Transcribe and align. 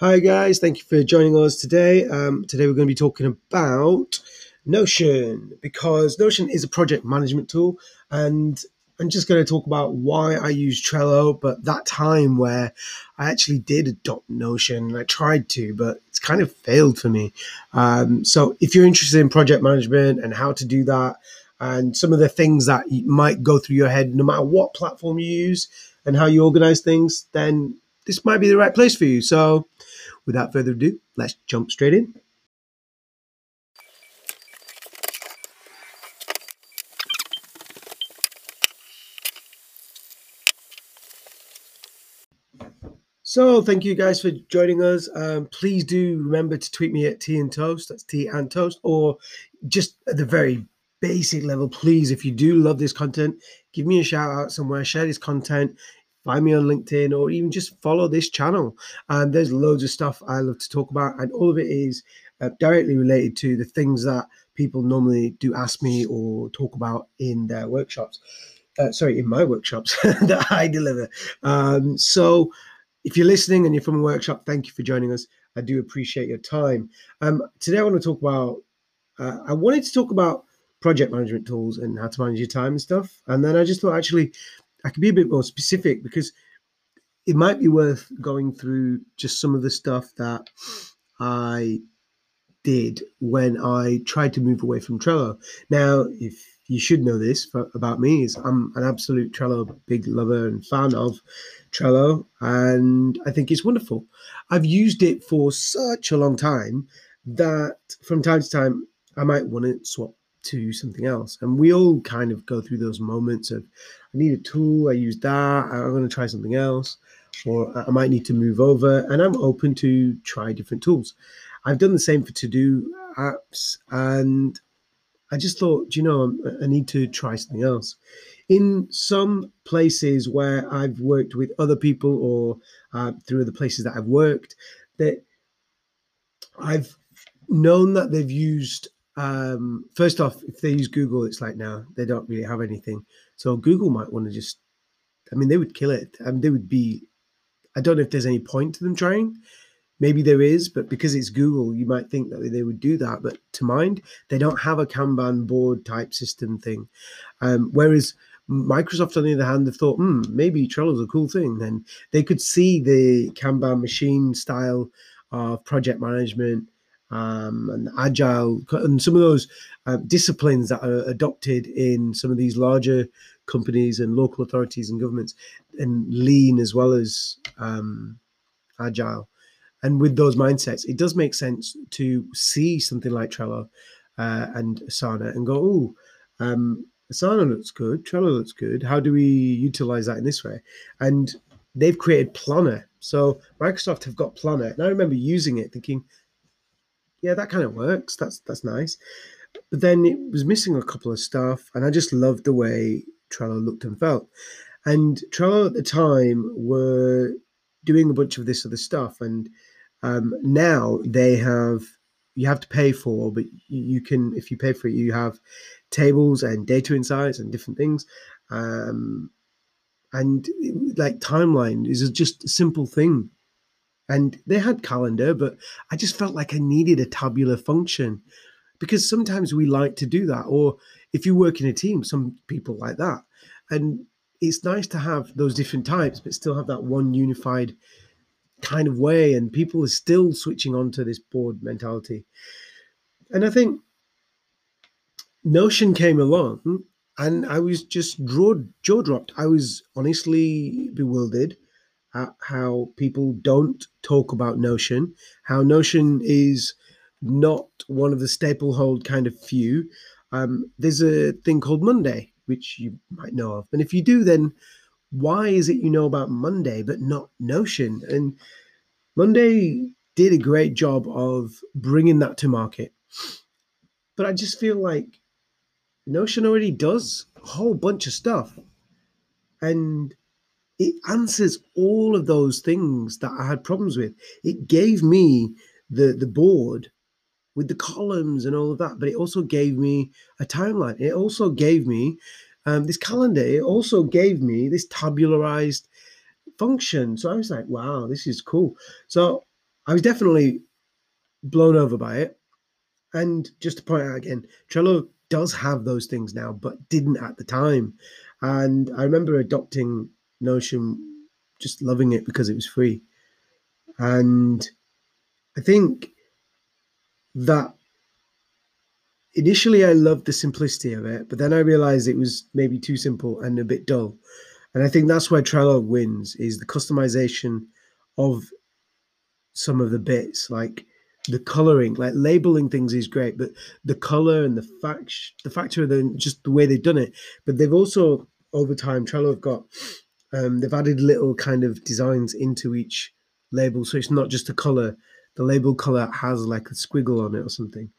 Hi, 0.00 0.18
guys. 0.18 0.58
Thank 0.58 0.78
you 0.78 0.84
for 0.84 1.02
joining 1.04 1.36
us 1.36 1.56
today. 1.56 2.08
Um, 2.08 2.46
today, 2.46 2.66
we're 2.66 2.72
going 2.72 2.88
to 2.88 2.90
be 2.90 2.94
talking 2.94 3.26
about 3.26 4.18
Notion 4.64 5.58
because 5.60 6.18
Notion 6.18 6.48
is 6.48 6.64
a 6.64 6.68
project 6.68 7.04
management 7.04 7.50
tool. 7.50 7.78
And 8.10 8.58
I'm 8.98 9.10
just 9.10 9.28
going 9.28 9.44
to 9.44 9.46
talk 9.46 9.66
about 9.66 9.96
why 9.96 10.36
I 10.36 10.48
use 10.48 10.82
Trello, 10.82 11.38
but 11.38 11.66
that 11.66 11.84
time 11.84 12.38
where 12.38 12.72
I 13.18 13.30
actually 13.30 13.58
did 13.58 13.88
adopt 13.88 14.30
Notion, 14.30 14.88
and 14.88 14.96
I 14.96 15.02
tried 15.02 15.50
to, 15.50 15.74
but 15.74 15.98
it's 16.08 16.18
kind 16.18 16.40
of 16.40 16.50
failed 16.50 16.98
for 16.98 17.10
me. 17.10 17.34
Um, 17.74 18.24
so, 18.24 18.56
if 18.58 18.74
you're 18.74 18.86
interested 18.86 19.20
in 19.20 19.28
project 19.28 19.62
management 19.62 20.24
and 20.24 20.32
how 20.32 20.54
to 20.54 20.64
do 20.64 20.82
that, 20.84 21.16
and 21.60 21.94
some 21.94 22.14
of 22.14 22.20
the 22.20 22.28
things 22.30 22.64
that 22.64 22.86
might 23.04 23.42
go 23.42 23.58
through 23.58 23.76
your 23.76 23.90
head, 23.90 24.14
no 24.14 24.24
matter 24.24 24.44
what 24.44 24.72
platform 24.72 25.18
you 25.18 25.30
use 25.30 25.68
and 26.06 26.16
how 26.16 26.24
you 26.24 26.42
organize 26.42 26.80
things, 26.80 27.26
then 27.32 27.76
this 28.10 28.24
might 28.24 28.38
be 28.38 28.48
the 28.48 28.56
right 28.56 28.74
place 28.74 28.96
for 28.96 29.04
you. 29.04 29.22
So, 29.22 29.68
without 30.26 30.52
further 30.52 30.72
ado, 30.72 30.98
let's 31.16 31.34
jump 31.46 31.70
straight 31.70 31.94
in. 31.94 32.12
So, 43.22 43.62
thank 43.62 43.84
you 43.84 43.94
guys 43.94 44.20
for 44.20 44.32
joining 44.48 44.82
us. 44.82 45.08
Um, 45.14 45.46
please 45.46 45.84
do 45.84 46.18
remember 46.18 46.56
to 46.56 46.70
tweet 46.72 46.90
me 46.90 47.06
at 47.06 47.20
Tea 47.20 47.38
and 47.38 47.52
Toast. 47.52 47.90
That's 47.90 48.02
Tea 48.02 48.26
and 48.26 48.50
Toast, 48.50 48.80
or 48.82 49.18
just 49.68 49.98
at 50.08 50.16
the 50.16 50.24
very 50.24 50.66
basic 51.00 51.44
level, 51.44 51.68
please, 51.68 52.10
if 52.10 52.24
you 52.24 52.32
do 52.32 52.56
love 52.56 52.80
this 52.80 52.92
content, 52.92 53.36
give 53.72 53.86
me 53.86 54.00
a 54.00 54.04
shout 54.04 54.30
out 54.30 54.50
somewhere, 54.50 54.84
share 54.84 55.06
this 55.06 55.16
content 55.16 55.76
find 56.24 56.44
me 56.44 56.54
on 56.54 56.64
LinkedIn 56.64 57.18
or 57.18 57.30
even 57.30 57.50
just 57.50 57.80
follow 57.80 58.08
this 58.08 58.28
channel. 58.28 58.76
And 59.08 59.32
there's 59.32 59.52
loads 59.52 59.82
of 59.82 59.90
stuff 59.90 60.22
I 60.26 60.40
love 60.40 60.58
to 60.58 60.68
talk 60.68 60.90
about, 60.90 61.20
and 61.20 61.32
all 61.32 61.50
of 61.50 61.58
it 61.58 61.66
is 61.66 62.02
uh, 62.40 62.50
directly 62.58 62.96
related 62.96 63.36
to 63.38 63.56
the 63.56 63.64
things 63.64 64.04
that 64.04 64.26
people 64.54 64.82
normally 64.82 65.30
do 65.38 65.54
ask 65.54 65.82
me 65.82 66.06
or 66.06 66.50
talk 66.50 66.74
about 66.74 67.08
in 67.18 67.46
their 67.46 67.68
workshops. 67.68 68.20
Uh, 68.78 68.92
sorry, 68.92 69.18
in 69.18 69.28
my 69.28 69.44
workshops 69.44 69.98
that 70.02 70.46
I 70.50 70.68
deliver. 70.68 71.08
Um, 71.42 71.98
so 71.98 72.50
if 73.04 73.16
you're 73.16 73.26
listening 73.26 73.66
and 73.66 73.74
you're 73.74 73.82
from 73.82 74.00
a 74.00 74.02
workshop, 74.02 74.46
thank 74.46 74.66
you 74.66 74.72
for 74.72 74.82
joining 74.82 75.12
us. 75.12 75.26
I 75.56 75.60
do 75.60 75.80
appreciate 75.80 76.28
your 76.28 76.38
time. 76.38 76.88
Um, 77.20 77.42
today, 77.58 77.78
I 77.78 77.82
want 77.82 77.96
to 77.96 78.00
talk 78.00 78.20
about. 78.20 78.62
Uh, 79.18 79.38
I 79.46 79.52
wanted 79.52 79.84
to 79.84 79.92
talk 79.92 80.10
about 80.10 80.44
project 80.80 81.12
management 81.12 81.46
tools 81.46 81.78
and 81.78 81.98
how 81.98 82.08
to 82.08 82.22
manage 82.22 82.38
your 82.38 82.48
time 82.48 82.72
and 82.72 82.80
stuff. 82.80 83.20
And 83.26 83.44
then 83.44 83.56
I 83.56 83.64
just 83.64 83.82
thought 83.82 83.96
actually 83.96 84.32
I 84.84 84.90
could 84.90 85.00
be 85.00 85.08
a 85.10 85.14
bit 85.14 85.30
more 85.30 85.42
specific 85.42 86.02
because 86.02 86.32
it 87.26 87.36
might 87.36 87.60
be 87.60 87.68
worth 87.68 88.10
going 88.20 88.52
through 88.52 89.00
just 89.16 89.40
some 89.40 89.54
of 89.54 89.62
the 89.62 89.70
stuff 89.70 90.10
that 90.16 90.48
I 91.20 91.80
did 92.62 93.02
when 93.20 93.60
I 93.60 94.00
tried 94.04 94.32
to 94.34 94.40
move 94.40 94.62
away 94.62 94.80
from 94.80 94.98
Trello. 94.98 95.38
Now, 95.70 96.06
if 96.20 96.34
you 96.66 96.78
should 96.78 97.02
know 97.02 97.18
this 97.18 97.44
for, 97.44 97.70
about 97.74 98.00
me 98.00 98.22
is 98.22 98.36
I'm 98.36 98.72
an 98.76 98.84
absolute 98.84 99.32
Trello 99.32 99.78
big 99.86 100.06
lover 100.06 100.46
and 100.46 100.64
fan 100.64 100.94
of 100.94 101.18
Trello, 101.72 102.26
and 102.40 103.18
I 103.26 103.30
think 103.30 103.50
it's 103.50 103.64
wonderful. 103.64 104.04
I've 104.50 104.64
used 104.64 105.02
it 105.02 105.24
for 105.24 105.52
such 105.52 106.12
a 106.12 106.16
long 106.16 106.36
time 106.36 106.86
that 107.26 107.76
from 108.02 108.22
time 108.22 108.42
to 108.42 108.48
time 108.48 108.86
I 109.16 109.24
might 109.24 109.46
want 109.46 109.64
to 109.64 109.84
swap 109.84 110.14
to 110.42 110.72
something 110.72 111.06
else. 111.06 111.38
And 111.40 111.58
we 111.58 111.72
all 111.72 112.00
kind 112.00 112.32
of 112.32 112.46
go 112.46 112.60
through 112.60 112.78
those 112.78 113.00
moments 113.00 113.50
of, 113.50 113.62
I 114.14 114.18
need 114.18 114.32
a 114.32 114.42
tool, 114.42 114.88
I 114.88 114.92
use 114.92 115.18
that, 115.20 115.64
I'm 115.70 115.90
going 115.90 116.08
to 116.08 116.14
try 116.14 116.26
something 116.26 116.54
else, 116.54 116.96
or 117.46 117.76
I 117.76 117.90
might 117.90 118.10
need 118.10 118.24
to 118.26 118.34
move 118.34 118.60
over. 118.60 119.06
And 119.10 119.22
I'm 119.22 119.36
open 119.36 119.74
to 119.76 120.16
try 120.24 120.52
different 120.52 120.82
tools. 120.82 121.14
I've 121.64 121.78
done 121.78 121.92
the 121.92 121.98
same 121.98 122.22
for 122.22 122.32
to 122.32 122.48
do 122.48 122.92
apps. 123.16 123.78
And 123.90 124.58
I 125.30 125.36
just 125.36 125.58
thought, 125.58 125.94
you 125.94 126.02
know, 126.02 126.36
I 126.62 126.66
need 126.66 126.88
to 126.88 127.06
try 127.06 127.36
something 127.36 127.62
else. 127.62 127.96
In 128.48 128.88
some 128.90 129.52
places 129.64 130.28
where 130.28 130.72
I've 130.72 130.98
worked 130.98 131.36
with 131.36 131.52
other 131.58 131.76
people 131.76 132.18
or 132.20 132.58
uh, 132.92 133.12
through 133.28 133.44
the 133.44 133.52
places 133.52 133.84
that 133.84 133.94
I've 133.96 134.06
worked, 134.06 134.56
that 134.96 135.22
I've 136.58 136.96
known 137.48 137.94
that 137.94 138.10
they've 138.10 138.30
used 138.30 138.88
um, 139.20 139.84
first 139.94 140.18
off, 140.18 140.42
if 140.48 140.62
they 140.62 140.70
use 140.70 140.88
Google, 140.88 141.24
it's 141.24 141.42
like 141.42 141.56
now 141.56 141.84
they 141.94 142.06
don't 142.06 142.26
really 142.26 142.42
have 142.42 142.62
anything. 142.62 143.04
So 143.36 143.54
Google 143.54 143.90
might 143.90 144.10
want 144.10 144.24
to 144.26 144.32
just, 144.32 144.58
I 145.30 145.36
mean, 145.36 145.50
they 145.50 145.58
would 145.58 145.74
kill 145.74 145.90
it. 145.90 146.16
I 146.26 146.30
mean, 146.30 146.40
they 146.40 146.48
would 146.48 146.70
be, 146.70 147.04
I 147.76 147.82
don't 147.82 147.96
know 147.96 148.02
if 148.02 148.10
there's 148.10 148.24
any 148.24 148.38
point 148.38 148.76
to 148.76 148.84
them 148.84 148.96
trying. 148.96 149.36
Maybe 149.98 150.22
there 150.22 150.40
is, 150.40 150.70
but 150.70 150.88
because 150.88 151.14
it's 151.14 151.28
Google, 151.28 151.74
you 151.74 151.84
might 151.84 152.08
think 152.08 152.30
that 152.30 152.38
they 152.50 152.62
would 152.62 152.80
do 152.80 152.96
that. 152.96 153.22
But 153.22 153.36
to 153.52 153.64
mind, 153.66 154.00
they 154.30 154.38
don't 154.38 154.58
have 154.58 154.78
a 154.78 154.86
Kanban 154.86 155.46
board 155.46 155.84
type 155.84 156.14
system 156.14 156.58
thing. 156.58 156.88
Um, 157.42 157.68
whereas 157.74 158.14
Microsoft, 158.48 159.18
on 159.18 159.24
the 159.24 159.34
other 159.34 159.44
hand, 159.44 159.66
have 159.66 159.76
thought, 159.76 159.96
hmm, 159.96 160.22
maybe 160.30 160.66
Trello's 160.66 161.02
a 161.02 161.06
cool 161.06 161.28
thing. 161.28 161.58
Then 161.58 161.84
they 162.12 162.22
could 162.22 162.40
see 162.40 162.80
the 162.80 163.30
Kanban 163.32 163.82
machine 163.82 164.32
style 164.32 164.90
of 165.30 165.62
project 165.64 166.00
management 166.00 166.69
um, 167.10 167.70
and 167.70 167.88
agile 167.98 168.60
and 168.72 169.02
some 169.02 169.14
of 169.14 169.20
those 169.20 169.48
uh, 169.86 169.96
disciplines 170.06 170.68
that 170.68 170.82
are 170.82 171.02
adopted 171.08 171.66
in 171.66 172.14
some 172.14 172.30
of 172.30 172.36
these 172.36 172.56
larger 172.56 173.08
companies 173.46 173.98
and 173.98 174.14
local 174.14 174.44
authorities 174.44 174.90
and 174.90 175.00
governments 175.00 175.34
and 175.78 176.06
lean 176.12 176.58
as 176.58 176.74
well 176.74 176.92
as 176.92 177.36
um, 177.58 178.18
agile. 178.80 179.28
And 179.82 180.00
with 180.00 180.14
those 180.14 180.36
mindsets 180.36 180.88
it 180.88 180.96
does 180.96 181.16
make 181.16 181.34
sense 181.34 181.76
to 181.90 182.26
see 182.34 182.78
something 182.78 183.12
like 183.12 183.30
trello 183.30 183.68
uh, 184.18 184.46
and 184.54 184.80
asana 184.82 185.34
and 185.34 185.46
go 185.46 185.54
oh 185.54 185.94
um, 186.44 186.86
asana 187.12 187.48
looks 187.48 187.70
good 187.70 188.04
trello 188.04 188.30
looks 188.30 188.52
good. 188.52 188.82
How 188.82 189.00
do 189.00 189.12
we 189.12 189.24
utilize 189.24 190.06
that 190.06 190.18
in 190.18 190.24
this 190.24 190.44
way? 190.44 190.60
And 191.00 191.34
they've 191.74 191.98
created 191.98 192.34
planner. 192.34 192.88
So 193.00 193.40
microsoft 193.58 194.04
have 194.04 194.14
got 194.16 194.36
planner. 194.36 194.66
And 194.66 194.82
i 194.82 194.86
remember 194.86 195.14
using 195.14 195.58
it 195.58 195.72
thinking 195.72 196.04
yeah, 197.22 197.34
that 197.34 197.50
kind 197.50 197.64
of 197.64 197.74
works. 197.74 198.16
That's 198.16 198.40
that's 198.40 198.64
nice. 198.64 198.96
But 199.70 199.80
then 199.80 200.06
it 200.06 200.18
was 200.30 200.44
missing 200.44 200.76
a 200.76 200.82
couple 200.82 201.12
of 201.12 201.18
stuff, 201.18 201.70
and 201.74 201.84
I 201.84 201.90
just 201.90 202.12
loved 202.12 202.44
the 202.44 202.52
way 202.52 203.04
Trello 203.30 203.64
looked 203.64 203.84
and 203.84 203.98
felt. 203.98 204.28
And 204.86 205.20
Trello 205.32 205.66
at 205.66 205.74
the 205.74 205.82
time 205.82 206.52
were 206.56 207.32
doing 207.84 208.10
a 208.10 208.14
bunch 208.14 208.38
of 208.38 208.46
this 208.46 208.64
other 208.64 208.76
stuff, 208.76 209.20
and 209.20 209.48
um, 210.02 210.34
now 210.42 211.00
they 211.04 211.36
have 211.36 211.82
you 212.34 212.46
have 212.46 212.60
to 212.60 212.68
pay 212.68 212.92
for, 212.92 213.32
but 213.32 213.44
you 213.68 214.00
can 214.00 214.32
if 214.36 214.50
you 214.50 214.56
pay 214.56 214.72
for 214.72 214.88
it, 214.88 214.94
you 214.94 215.12
have 215.12 215.38
tables 215.90 216.42
and 216.42 216.66
data 216.66 216.94
insights 216.94 217.38
and 217.38 217.52
different 217.52 217.76
things. 217.76 218.06
Um, 218.50 219.30
and 220.12 220.48
like 220.96 221.18
timeline 221.18 221.88
is 221.88 222.08
just 222.10 222.44
a 222.44 222.48
simple 222.48 222.86
thing 222.86 223.30
and 224.10 224.36
they 224.44 224.58
had 224.58 224.82
calendar, 224.82 225.34
but 225.34 225.56
I 225.92 225.96
just 225.96 226.18
felt 226.18 226.34
like 226.34 226.52
I 226.52 226.58
needed 226.58 226.98
a 226.98 227.06
tabular 227.06 227.56
function 227.56 228.22
because 228.80 229.08
sometimes 229.08 229.54
we 229.54 229.66
like 229.66 229.94
to 229.96 230.06
do 230.06 230.26
that. 230.26 230.46
Or 230.48 230.78
if 231.12 231.24
you 231.24 231.36
work 231.36 231.60
in 231.60 231.68
a 231.68 231.72
team, 231.72 232.02
some 232.02 232.36
people 232.48 232.76
like 232.76 232.96
that. 232.96 233.22
And 233.70 234.06
it's 234.40 234.64
nice 234.64 234.88
to 234.88 234.98
have 234.98 235.36
those 235.36 235.54
different 235.54 235.86
types, 235.86 236.18
but 236.18 236.34
still 236.34 236.56
have 236.56 236.66
that 236.66 236.82
one 236.82 237.14
unified 237.14 237.76
kind 238.62 238.88
of 238.88 238.98
way. 238.98 239.34
And 239.34 239.52
people 239.52 239.84
are 239.84 239.88
still 239.88 240.32
switching 240.32 240.74
on 240.74 240.90
to 240.90 241.04
this 241.04 241.20
board 241.20 241.62
mentality. 241.62 242.24
And 243.30 243.44
I 243.44 243.50
think 243.50 243.80
Notion 245.44 245.94
came 245.94 246.18
along 246.18 246.82
and 247.16 247.46
I 247.46 247.60
was 247.60 247.84
just 247.84 248.24
jaw, 248.24 248.54
dropped. 248.82 249.32
I 249.36 249.46
was 249.46 249.84
honestly 249.94 250.90
bewildered 250.94 251.56
how 252.12 252.90
people 252.96 253.34
don't 253.40 253.86
talk 254.02 254.32
about 254.32 254.58
Notion, 254.58 255.14
how 255.44 255.62
Notion 255.62 256.20
is 256.22 256.74
not 257.22 257.68
one 257.86 258.12
of 258.12 258.20
the 258.20 258.28
staple 258.28 258.74
hold 258.74 259.04
kind 259.04 259.26
of 259.26 259.38
few. 259.38 259.88
Um, 260.32 260.70
there's 260.78 261.02
a 261.02 261.32
thing 261.32 261.60
called 261.60 261.82
Monday, 261.82 262.32
which 262.46 262.78
you 262.78 262.98
might 263.10 263.34
know 263.34 263.52
of. 263.52 263.66
And 263.72 263.82
if 263.82 263.92
you 263.92 264.02
do, 264.02 264.24
then 264.24 264.52
why 265.10 265.48
is 265.48 265.68
it 265.68 265.76
you 265.76 265.90
know 265.90 266.06
about 266.06 266.30
Monday 266.30 266.82
but 266.82 267.00
not 267.00 267.30
Notion? 267.38 268.02
And 268.08 268.36
Monday 269.16 269.92
did 270.14 270.32
a 270.32 270.38
great 270.38 270.74
job 270.74 271.06
of 271.08 271.52
bringing 271.74 272.18
that 272.20 272.36
to 272.38 272.48
market. 272.48 272.92
But 274.16 274.26
I 274.26 274.32
just 274.32 274.58
feel 274.58 274.76
like 274.76 275.20
Notion 276.06 276.46
already 276.46 276.70
does 276.70 277.26
a 277.42 277.46
whole 277.46 277.74
bunch 277.74 278.06
of 278.06 278.12
stuff. 278.12 278.58
And 279.60 280.14
it 280.80 280.94
answers 281.08 281.58
all 281.76 282.16
of 282.16 282.26
those 282.26 282.60
things 282.60 283.18
that 283.18 283.30
I 283.38 283.46
had 283.46 283.62
problems 283.62 283.98
with. 283.98 284.14
It 284.42 284.66
gave 284.66 285.02
me 285.02 285.54
the 285.90 286.14
the 286.14 286.26
board 286.26 286.90
with 287.54 287.68
the 287.68 287.74
columns 287.74 288.46
and 288.46 288.56
all 288.56 288.72
of 288.72 288.78
that, 288.78 288.98
but 288.98 289.08
it 289.08 289.14
also 289.14 289.42
gave 289.42 289.76
me 289.76 290.10
a 290.40 290.46
timeline. 290.46 290.98
It 290.98 291.12
also 291.12 291.50
gave 291.50 291.86
me 291.86 292.18
um, 292.64 292.84
this 292.84 292.96
calendar. 292.96 293.42
It 293.42 293.60
also 293.60 294.04
gave 294.04 294.40
me 294.40 294.68
this 294.68 294.86
tabularized 294.86 295.86
function. 296.58 297.18
So 297.18 297.30
I 297.30 297.34
was 297.34 297.50
like, 297.50 297.66
wow, 297.66 298.06
this 298.06 298.26
is 298.26 298.40
cool. 298.40 298.74
So 299.08 299.44
I 299.86 299.92
was 299.92 300.02
definitely 300.02 300.62
blown 301.42 301.76
over 301.76 301.98
by 301.98 302.18
it. 302.18 302.38
And 303.12 303.50
just 303.60 303.78
to 303.78 303.82
point 303.82 304.04
out 304.04 304.16
again, 304.16 304.46
Trello 304.70 305.08
does 305.28 305.52
have 305.52 305.84
those 305.84 306.06
things 306.06 306.32
now, 306.32 306.52
but 306.52 306.88
didn't 306.88 307.18
at 307.18 307.36
the 307.36 307.44
time. 307.44 307.94
And 308.40 308.90
I 308.96 309.02
remember 309.02 309.38
adopting 309.38 310.08
Notion, 310.40 310.98
just 311.60 311.82
loving 311.82 312.12
it 312.12 312.24
because 312.24 312.48
it 312.48 312.54
was 312.54 312.66
free. 312.66 313.02
And 313.98 314.66
I 315.56 315.60
think 315.60 316.10
that 317.34 317.74
initially 319.34 319.84
I 319.84 319.92
loved 319.92 320.26
the 320.26 320.32
simplicity 320.32 320.92
of 320.92 321.04
it, 321.04 321.28
but 321.28 321.38
then 321.38 321.52
I 321.52 321.58
realized 321.58 322.08
it 322.08 322.16
was 322.16 322.48
maybe 322.54 322.78
too 322.78 322.96
simple 322.96 323.40
and 323.40 323.58
a 323.58 323.64
bit 323.64 323.86
dull. 323.86 324.16
And 324.74 324.84
I 324.84 324.88
think 324.88 325.08
that's 325.08 325.30
where 325.30 325.42
Trello 325.42 325.82
wins 325.82 326.36
is 326.36 326.58
the 326.58 326.66
customization 326.66 327.66
of 328.18 328.42
some 329.52 329.80
of 329.80 329.90
the 329.90 329.98
bits, 329.98 330.48
like 330.50 330.86
the 331.28 331.38
coloring, 331.38 331.94
like 331.94 332.12
labeling 332.14 332.68
things 332.68 332.94
is 332.94 333.06
great, 333.06 333.36
but 333.36 333.50
the 333.84 333.94
color 333.94 334.44
and 334.44 334.56
the 334.56 334.66
fact 334.80 335.12
the 335.44 335.50
factor 335.50 335.82
of 335.82 335.88
the 335.88 336.14
just 336.16 336.42
the 336.44 336.50
way 336.50 336.66
they've 336.66 336.82
done 336.82 336.98
it. 336.98 337.12
But 337.46 337.58
they've 337.58 337.72
also 337.72 338.26
over 338.52 338.74
time 338.74 339.04
Trello 339.04 339.30
have 339.30 339.40
got 339.40 339.64
um, 340.32 340.60
they've 340.60 340.72
added 340.72 341.00
little 341.00 341.34
kind 341.34 341.64
of 341.64 341.82
designs 341.84 342.34
into 342.34 342.74
each 342.74 343.12
label, 343.52 343.84
so 343.84 343.98
it's 343.98 344.10
not 344.10 344.28
just 344.28 344.48
a 344.48 344.54
color. 344.54 344.96
The 345.36 345.44
label 345.44 345.74
color 345.74 346.10
has 346.12 346.40
like 346.40 346.68
a 346.68 346.74
squiggle 346.74 347.24
on 347.24 347.34
it 347.34 347.40
or 347.40 347.48
something. 347.48 347.90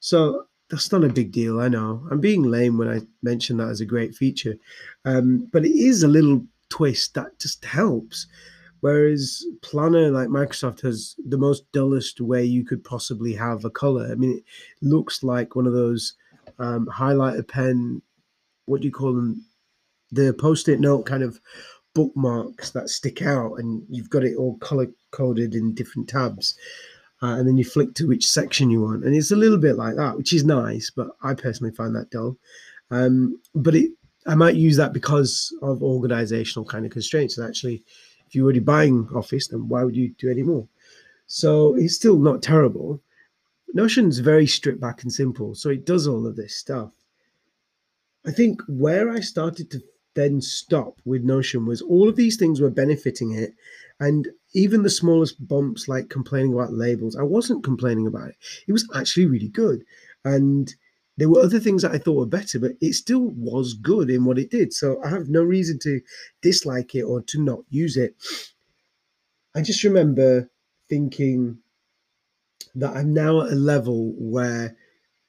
So 0.00 0.46
that's 0.70 0.90
not 0.90 1.04
a 1.04 1.08
big 1.08 1.32
deal. 1.32 1.60
I 1.60 1.68
know 1.68 2.06
I'm 2.10 2.20
being 2.20 2.42
lame 2.42 2.78
when 2.78 2.88
I 2.88 3.00
mention 3.22 3.58
that 3.58 3.68
as 3.68 3.80
a 3.80 3.86
great 3.86 4.14
feature, 4.14 4.56
um, 5.04 5.48
but 5.52 5.64
it 5.64 5.76
is 5.76 6.02
a 6.02 6.08
little 6.08 6.44
twist 6.70 7.14
that 7.14 7.38
just 7.38 7.64
helps. 7.64 8.26
Whereas 8.80 9.44
Planner, 9.62 10.10
like 10.10 10.28
Microsoft, 10.28 10.82
has 10.82 11.16
the 11.26 11.38
most 11.38 11.70
dullest 11.72 12.20
way 12.20 12.44
you 12.44 12.64
could 12.64 12.84
possibly 12.84 13.32
have 13.34 13.64
a 13.64 13.70
color. 13.70 14.08
I 14.10 14.14
mean, 14.14 14.38
it 14.38 14.44
looks 14.82 15.22
like 15.22 15.56
one 15.56 15.66
of 15.66 15.72
those 15.72 16.14
um, 16.58 16.86
highlighter 16.86 17.46
pen. 17.46 18.02
What 18.66 18.80
do 18.80 18.86
you 18.86 18.92
call 18.92 19.14
them? 19.14 19.44
The 20.12 20.34
post-it 20.34 20.78
note 20.78 21.04
kind 21.04 21.22
of 21.22 21.40
bookmarks 21.96 22.70
that 22.70 22.90
stick 22.90 23.22
out, 23.22 23.54
and 23.54 23.82
you've 23.90 24.10
got 24.10 24.22
it 24.22 24.36
all 24.36 24.56
color 24.58 24.86
coded 25.10 25.56
in 25.56 25.74
different 25.74 26.08
tabs 26.08 26.54
uh, 27.22 27.36
and 27.38 27.48
then 27.48 27.56
you 27.56 27.64
flick 27.64 27.94
to 27.94 28.06
which 28.06 28.26
section 28.26 28.70
you 28.70 28.82
want. 28.82 29.04
And 29.04 29.14
it's 29.14 29.30
a 29.30 29.36
little 29.36 29.58
bit 29.58 29.76
like 29.76 29.96
that, 29.96 30.16
which 30.16 30.32
is 30.32 30.44
nice, 30.44 30.90
but 30.94 31.08
I 31.22 31.34
personally 31.34 31.72
find 31.72 31.94
that 31.94 32.10
dull. 32.10 32.36
Um, 32.90 33.40
but 33.54 33.74
it, 33.74 33.90
I 34.26 34.34
might 34.34 34.56
use 34.56 34.76
that 34.76 34.92
because 34.92 35.54
of 35.62 35.82
organizational 35.82 36.66
kind 36.66 36.84
of 36.84 36.92
constraints. 36.92 37.38
And 37.38 37.48
actually, 37.48 37.82
if 38.26 38.34
you're 38.34 38.44
already 38.44 38.60
buying 38.60 39.08
Office, 39.14 39.48
then 39.48 39.68
why 39.68 39.82
would 39.82 39.96
you 39.96 40.10
do 40.18 40.30
any 40.30 40.42
more? 40.42 40.68
So 41.26 41.74
it's 41.74 41.96
still 41.96 42.18
not 42.18 42.42
terrible. 42.42 43.00
Notion's 43.72 44.18
very 44.18 44.46
stripped 44.46 44.80
back 44.80 45.02
and 45.02 45.12
simple, 45.12 45.54
so 45.54 45.70
it 45.70 45.86
does 45.86 46.06
all 46.06 46.26
of 46.26 46.36
this 46.36 46.54
stuff. 46.54 46.92
I 48.26 48.30
think 48.30 48.60
where 48.68 49.10
I 49.10 49.20
started 49.20 49.70
to 49.70 49.82
then 50.16 50.40
stop 50.40 50.98
with 51.04 51.22
Notion 51.22 51.66
was 51.66 51.80
all 51.80 52.08
of 52.08 52.16
these 52.16 52.36
things 52.36 52.60
were 52.60 52.70
benefiting 52.70 53.32
it. 53.32 53.54
And 54.00 54.28
even 54.54 54.82
the 54.82 54.90
smallest 54.90 55.46
bumps, 55.46 55.86
like 55.88 56.10
complaining 56.10 56.52
about 56.52 56.72
labels, 56.72 57.16
I 57.16 57.22
wasn't 57.22 57.64
complaining 57.64 58.06
about 58.06 58.30
it. 58.30 58.36
It 58.66 58.72
was 58.72 58.88
actually 58.94 59.26
really 59.26 59.48
good. 59.48 59.84
And 60.24 60.74
there 61.16 61.28
were 61.28 61.40
other 61.40 61.60
things 61.60 61.82
that 61.82 61.92
I 61.92 61.98
thought 61.98 62.18
were 62.18 62.26
better, 62.26 62.58
but 62.58 62.72
it 62.80 62.94
still 62.94 63.30
was 63.36 63.74
good 63.74 64.10
in 64.10 64.24
what 64.24 64.38
it 64.38 64.50
did. 64.50 64.72
So 64.72 65.00
I 65.02 65.08
have 65.08 65.28
no 65.28 65.42
reason 65.42 65.78
to 65.80 66.00
dislike 66.42 66.94
it 66.94 67.04
or 67.04 67.22
to 67.22 67.42
not 67.42 67.60
use 67.70 67.96
it. 67.96 68.16
I 69.54 69.62
just 69.62 69.84
remember 69.84 70.50
thinking 70.88 71.58
that 72.74 72.94
I'm 72.94 73.14
now 73.14 73.42
at 73.42 73.52
a 73.52 73.56
level 73.56 74.12
where, 74.18 74.76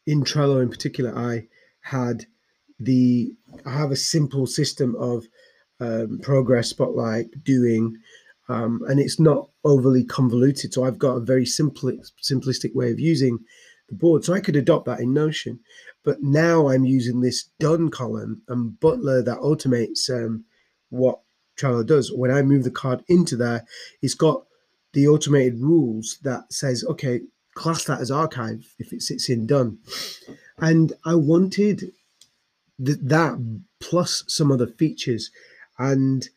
in 0.06 0.24
Trello 0.24 0.62
in 0.62 0.70
particular, 0.70 1.18
I 1.18 1.48
had 1.82 2.26
the 2.80 3.34
I 3.66 3.72
have 3.72 3.92
a 3.92 3.96
simple 3.96 4.48
system 4.48 4.96
of 4.98 5.26
um, 5.80 6.20
progress, 6.22 6.70
spotlight, 6.70 7.28
doing, 7.44 7.98
um, 8.50 8.82
and 8.88 9.00
it's 9.00 9.20
not 9.20 9.50
overly 9.64 10.04
convoluted. 10.04 10.74
So 10.74 10.84
I've 10.84 11.00
got 11.00 11.16
a 11.16 11.22
very 11.22 11.46
simple, 11.46 11.92
simplistic 12.22 12.74
way 12.74 12.92
of 12.92 13.00
using 13.00 13.40
the 13.90 13.96
board. 13.96 14.24
So 14.24 14.34
I 14.34 14.40
could 14.40 14.56
adopt 14.56 14.86
that 14.86 15.00
in 15.00 15.14
Notion, 15.14 15.60
but 16.04 16.22
now 16.22 16.70
I'm 16.70 16.86
using 16.86 17.22
this 17.22 17.50
done 17.60 17.90
column 17.90 18.42
and 18.48 18.80
Butler 18.80 19.22
that 19.24 19.40
automates 19.40 20.10
um, 20.10 20.46
what 20.90 21.20
Trello 21.60 21.86
does. 21.86 22.12
When 22.12 22.32
I 22.32 22.42
move 22.42 22.64
the 22.64 22.72
card 22.72 23.04
into 23.08 23.36
there, 23.36 23.66
it's 24.02 24.14
got 24.16 24.44
the 24.94 25.08
automated 25.08 25.60
rules 25.60 26.18
that 26.24 26.52
says, 26.52 26.84
okay, 26.90 27.22
class 27.56 27.86
that 27.86 28.02
as 28.02 28.12
archive 28.12 28.74
if 28.80 28.94
it 28.94 29.02
sits 29.02 29.30
in 29.30 29.48
done. 29.48 29.80
And 30.60 30.94
I 31.06 31.16
wanted 31.16 31.92
th- 32.84 33.00
that 33.02 33.62
plus 33.80 34.24
some 34.28 34.52
other 34.52 34.68
features. 34.68 35.32
And 35.80 36.28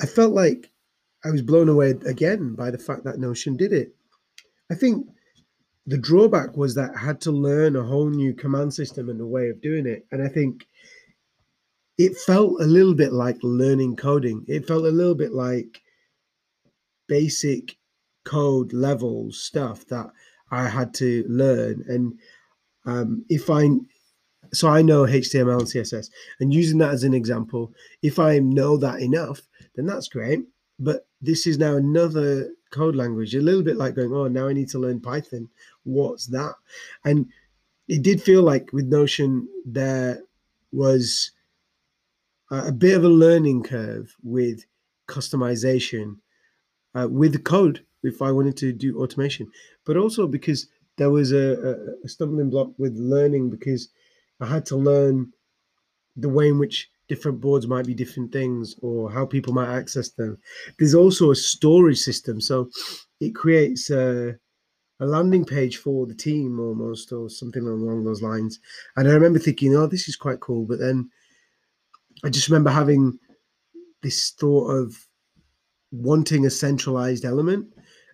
I 0.00 0.06
felt 0.06 0.32
like 0.32 0.70
I 1.24 1.30
was 1.30 1.42
blown 1.42 1.68
away 1.68 1.90
again 1.90 2.54
by 2.54 2.70
the 2.70 2.78
fact 2.78 3.04
that 3.04 3.18
Notion 3.18 3.56
did 3.56 3.72
it. 3.72 3.94
I 4.70 4.74
think 4.74 5.06
the 5.86 5.98
drawback 5.98 6.56
was 6.56 6.74
that 6.74 6.92
I 6.96 6.98
had 6.98 7.20
to 7.22 7.30
learn 7.30 7.76
a 7.76 7.82
whole 7.82 8.10
new 8.10 8.34
command 8.34 8.74
system 8.74 9.08
and 9.08 9.20
a 9.20 9.26
way 9.26 9.48
of 9.48 9.60
doing 9.60 9.86
it. 9.86 10.06
And 10.10 10.22
I 10.22 10.28
think 10.28 10.66
it 11.98 12.16
felt 12.16 12.60
a 12.60 12.66
little 12.66 12.94
bit 12.94 13.12
like 13.12 13.38
learning 13.42 13.96
coding. 13.96 14.44
It 14.48 14.66
felt 14.66 14.84
a 14.84 14.90
little 14.90 15.14
bit 15.14 15.32
like 15.32 15.82
basic 17.08 17.76
code 18.24 18.72
level 18.72 19.30
stuff 19.30 19.86
that 19.86 20.10
I 20.50 20.68
had 20.68 20.92
to 20.94 21.24
learn. 21.28 21.84
And 21.88 22.18
um, 22.84 23.24
if 23.28 23.48
I 23.48 23.68
so 24.56 24.68
I 24.68 24.82
know 24.82 25.02
HTML 25.02 25.58
and 25.58 25.68
CSS, 25.68 26.10
and 26.40 26.52
using 26.52 26.78
that 26.78 26.94
as 26.94 27.04
an 27.04 27.14
example, 27.14 27.72
if 28.02 28.18
I 28.18 28.38
know 28.38 28.76
that 28.78 29.00
enough, 29.00 29.42
then 29.74 29.86
that's 29.86 30.08
great. 30.08 30.40
But 30.78 31.06
this 31.20 31.46
is 31.46 31.58
now 31.58 31.76
another 31.76 32.50
code 32.70 32.96
language, 32.96 33.34
a 33.34 33.40
little 33.40 33.62
bit 33.62 33.76
like 33.76 33.94
going, 33.94 34.12
oh, 34.12 34.28
now 34.28 34.48
I 34.48 34.52
need 34.52 34.68
to 34.70 34.78
learn 34.78 35.00
Python. 35.00 35.48
What's 35.84 36.26
that? 36.26 36.54
And 37.04 37.26
it 37.88 38.02
did 38.02 38.22
feel 38.22 38.42
like 38.42 38.72
with 38.72 38.86
Notion 38.86 39.48
there 39.64 40.22
was 40.72 41.30
a 42.50 42.72
bit 42.72 42.96
of 42.96 43.04
a 43.04 43.08
learning 43.08 43.62
curve 43.62 44.14
with 44.22 44.64
customization 45.08 46.16
uh, 46.94 47.08
with 47.08 47.44
code 47.44 47.84
if 48.02 48.22
I 48.22 48.30
wanted 48.30 48.56
to 48.58 48.72
do 48.72 49.00
automation, 49.02 49.50
but 49.84 49.96
also 49.96 50.26
because 50.26 50.68
there 50.96 51.10
was 51.10 51.32
a, 51.32 51.76
a 52.04 52.08
stumbling 52.08 52.50
block 52.50 52.70
with 52.78 52.96
learning 52.96 53.50
because 53.50 53.88
I 54.40 54.46
had 54.46 54.66
to 54.66 54.76
learn 54.76 55.32
the 56.16 56.28
way 56.28 56.48
in 56.48 56.58
which 56.58 56.90
different 57.08 57.40
boards 57.40 57.66
might 57.66 57.86
be 57.86 57.94
different 57.94 58.32
things 58.32 58.74
or 58.82 59.10
how 59.10 59.24
people 59.24 59.52
might 59.52 59.74
access 59.74 60.10
them. 60.10 60.38
There's 60.78 60.94
also 60.94 61.30
a 61.30 61.36
storage 61.36 61.98
system, 61.98 62.40
so 62.40 62.68
it 63.20 63.34
creates 63.34 63.90
a, 63.90 64.36
a 65.00 65.06
landing 65.06 65.44
page 65.44 65.76
for 65.76 66.06
the 66.06 66.14
team 66.14 66.58
almost, 66.58 67.12
or 67.12 67.30
something 67.30 67.62
along 67.62 68.04
those 68.04 68.22
lines. 68.22 68.58
And 68.96 69.08
I 69.08 69.12
remember 69.12 69.38
thinking, 69.38 69.74
"Oh, 69.76 69.86
this 69.86 70.08
is 70.08 70.16
quite 70.16 70.40
cool," 70.40 70.66
but 70.66 70.78
then 70.78 71.10
I 72.24 72.30
just 72.30 72.48
remember 72.48 72.70
having 72.70 73.18
this 74.02 74.30
thought 74.30 74.70
of 74.70 74.96
wanting 75.92 76.46
a 76.46 76.50
centralized 76.50 77.24
element, 77.24 77.72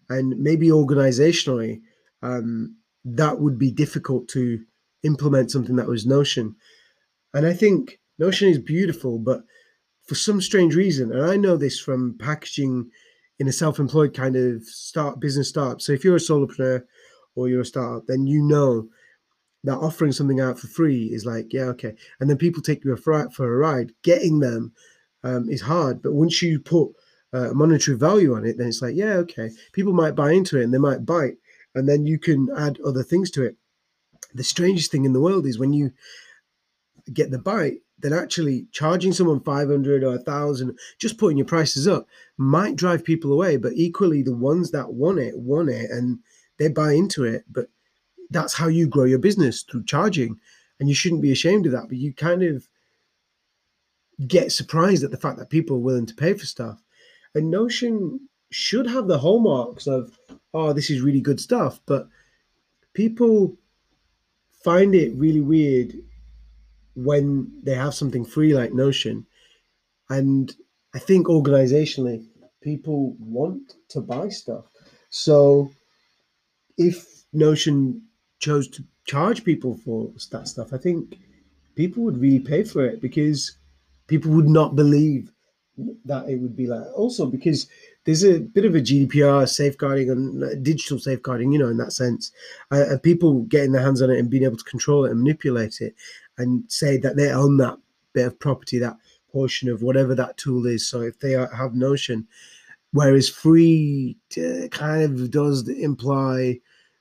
and 0.09 0.39
maybe 0.39 0.69
organizationally, 0.69 1.81
um, 2.23 2.77
that 3.05 3.41
would 3.41 3.59
be 3.59 3.71
difficult 3.71 4.29
to 4.29 4.65
implement 5.03 5.51
something 5.51 5.77
that 5.77 5.89
was 5.89 6.07
Notion. 6.07 6.57
And 7.35 7.47
I 7.47 7.53
think 7.53 8.01
Notion 8.19 8.49
is 8.49 8.59
beautiful, 8.59 9.19
but 9.19 9.43
for 10.07 10.15
some 10.15 10.41
strange 10.41 10.75
reason, 10.75 11.13
and 11.13 11.25
I 11.25 11.37
know 11.37 11.57
this 11.57 11.81
from 11.81 12.17
packaging 12.19 12.91
in 13.39 13.49
a 13.49 13.53
self-employed 13.53 14.15
kind 14.15 14.37
of 14.37 14.63
start 14.65 15.21
business 15.21 15.49
startup. 15.49 15.81
So 15.81 15.93
if 15.93 16.05
you're 16.05 16.17
a 16.17 16.21
solopreneur 16.21 16.85
or 17.35 17.49
you're 17.49 17.63
a 17.63 17.67
startup, 17.67 18.07
then 18.07 18.27
you 18.27 18.43
know 18.43 18.89
that 19.65 19.79
offering 19.79 20.13
something 20.13 20.41
out 20.41 20.59
for 20.59 20.67
free 20.67 21.07
is 21.07 21.25
like, 21.25 21.53
yeah, 21.53 21.65
okay. 21.65 21.95
And 22.21 22.29
then 22.29 22.37
people 22.37 22.63
take 22.63 22.85
you 22.85 22.97
for, 22.97 23.13
a 23.23 23.57
ride. 23.57 23.93
Getting 24.03 24.41
them 24.41 24.73
um, 25.25 25.49
is 25.49 25.63
hard, 25.63 26.03
but 26.03 26.13
once 26.13 26.43
you 26.43 26.59
put 26.59 26.91
uh, 27.33 27.53
monetary 27.53 27.97
value 27.97 28.35
on 28.35 28.45
it, 28.45 28.59
then 28.59 28.69
it's 28.69 28.83
like, 28.83 28.97
yeah, 28.97 29.15
okay. 29.15 29.51
People 29.73 29.93
might 29.93 30.17
buy 30.17 30.33
into 30.33 30.61
it 30.61 30.65
and 30.65 30.75
they 30.75 30.79
might 30.79 31.07
bite, 31.07 31.37
and 31.75 31.89
then 31.89 32.07
you 32.07 32.19
can 32.19 32.49
add 32.57 32.79
other 32.85 33.03
things 33.03 33.31
to 33.33 33.45
it 33.45 33.57
the 34.35 34.45
strangest 34.45 34.91
thing 34.91 35.05
in 35.05 35.13
the 35.13 35.21
world 35.21 35.47
is 35.47 35.59
when 35.59 35.73
you 35.73 35.93
get 37.13 37.31
the 37.31 37.39
bite, 37.39 37.79
then 37.99 38.13
actually 38.13 38.67
charging 38.73 39.13
someone 39.13 39.41
500 39.41 40.03
or 40.03 40.11
1000 40.11 40.77
just 40.99 41.19
putting 41.19 41.39
your 41.39 41.47
prices 41.47 41.87
up 41.87 42.07
might 42.37 42.77
drive 42.77 43.05
people 43.05 43.33
away. 43.33 43.57
But 43.57 43.75
equally 43.75 44.23
the 44.23 44.35
ones 44.35 44.71
that 44.73 44.93
want 44.93 45.19
it 45.19 45.37
want 45.37 45.71
it 45.71 45.91
and 45.91 46.19
they 46.59 46.69
buy 46.69 46.93
into 46.93 47.25
it. 47.25 47.45
But 47.51 47.69
that's 48.31 48.55
how 48.55 48.69
you 48.69 48.87
grow 48.87 49.05
your 49.05 49.19
business 49.19 49.63
through 49.63 49.85
charging. 49.85 50.39
And 50.81 50.89
you 50.89 50.95
shouldn't 50.95 51.23
be 51.23 51.33
ashamed 51.33 51.67
of 51.67 51.73
that 51.73 51.89
but 51.89 51.99
you 51.99 52.13
kind 52.13 52.43
of 52.43 52.69
get 54.27 54.53
surprised 54.53 55.05
at 55.05 55.11
the 55.11 55.17
fact 55.17 55.39
that 55.39 55.51
people 55.51 55.77
are 55.77 55.81
willing 55.81 56.07
to 56.07 56.15
pay 56.15 56.35
for 56.35 56.47
stuff. 56.47 56.83
And 57.35 57.51
notion 57.51 58.29
should 58.51 58.87
have 58.87 59.07
the 59.07 59.19
hallmarks 59.19 59.87
of, 59.87 60.19
oh, 60.53 60.73
this 60.73 60.91
is 60.91 61.01
really 61.01 61.21
good 61.21 61.41
stuff. 61.41 61.81
But 61.87 62.09
people 62.95 63.57
find 64.65 64.95
it 64.95 65.15
really 65.17 65.41
weird 65.41 65.95
when 66.95 67.51
they 67.63 67.75
have 67.75 67.95
something 67.95 68.25
free 68.25 68.55
like 68.55 68.73
Notion. 68.73 69.27
And 70.09 70.55
I 70.95 70.99
think 70.99 71.27
organizationally, 71.27 72.27
people 72.61 73.17
want 73.19 73.75
to 73.91 74.01
buy 74.01 74.29
stuff. 74.29 74.65
So 75.11 75.71
if 76.77 77.25
Notion 77.33 78.03
chose 78.39 78.69
to 78.69 78.85
charge 79.07 79.45
people 79.45 79.77
for 79.85 80.11
that 80.31 80.49
stuff, 80.49 80.73
I 80.73 80.79
think 80.79 81.17
people 81.75 82.03
would 82.05 82.19
really 82.19 82.41
pay 82.41 82.63
for 82.63 82.85
it 82.85 83.01
because 83.01 83.57
people 84.07 84.31
would 84.33 84.49
not 84.49 84.77
believe 84.77 85.33
that 86.05 86.29
it 86.29 86.37
would 86.37 86.57
be 86.57 86.67
like. 86.67 86.87
Also, 86.95 87.27
because 87.27 87.67
there's 88.05 88.25
a 88.25 88.41
bit 88.41 88.65
of 88.65 88.75
a 88.75 88.81
GDPR 88.81 89.49
safeguarding 89.49 90.11
and 90.11 90.65
digital 90.65 90.99
safeguarding, 90.99 91.53
you 91.53 91.59
know, 91.59 91.69
in 91.69 91.77
that 91.77 91.93
sense, 91.93 92.33
uh, 92.71 92.97
people 93.03 93.43
getting 93.43 93.73
their 93.73 93.83
hands 93.83 94.03
on 94.03 94.11
it 94.11 94.19
and 94.19 94.31
being 94.31 94.43
able 94.43 94.57
to 94.57 94.65
control 94.65 95.05
it 95.05 95.11
and 95.11 95.21
manipulate 95.21 95.81
it 95.81 95.95
and 96.39 96.65
say 96.69 96.97
that 96.97 97.17
they 97.17 97.31
own 97.31 97.59
that 97.59 97.79
bit 98.13 98.27
of 98.27 98.39
property, 98.41 98.79
that 98.79 98.97
portion 99.31 99.69
of 99.69 99.83
whatever 99.83 100.15
that 100.15 100.37
tool 100.37 100.67
is. 100.67 100.89
So 100.89 101.01
if 101.01 101.19
they 101.21 101.35
are, 101.35 101.53
have 101.55 101.75
Notion, 101.75 102.27
whereas 102.93 103.29
free 103.29 104.17
kind 104.71 105.03
of 105.03 105.31
does 105.31 105.69
imply 105.69 106.61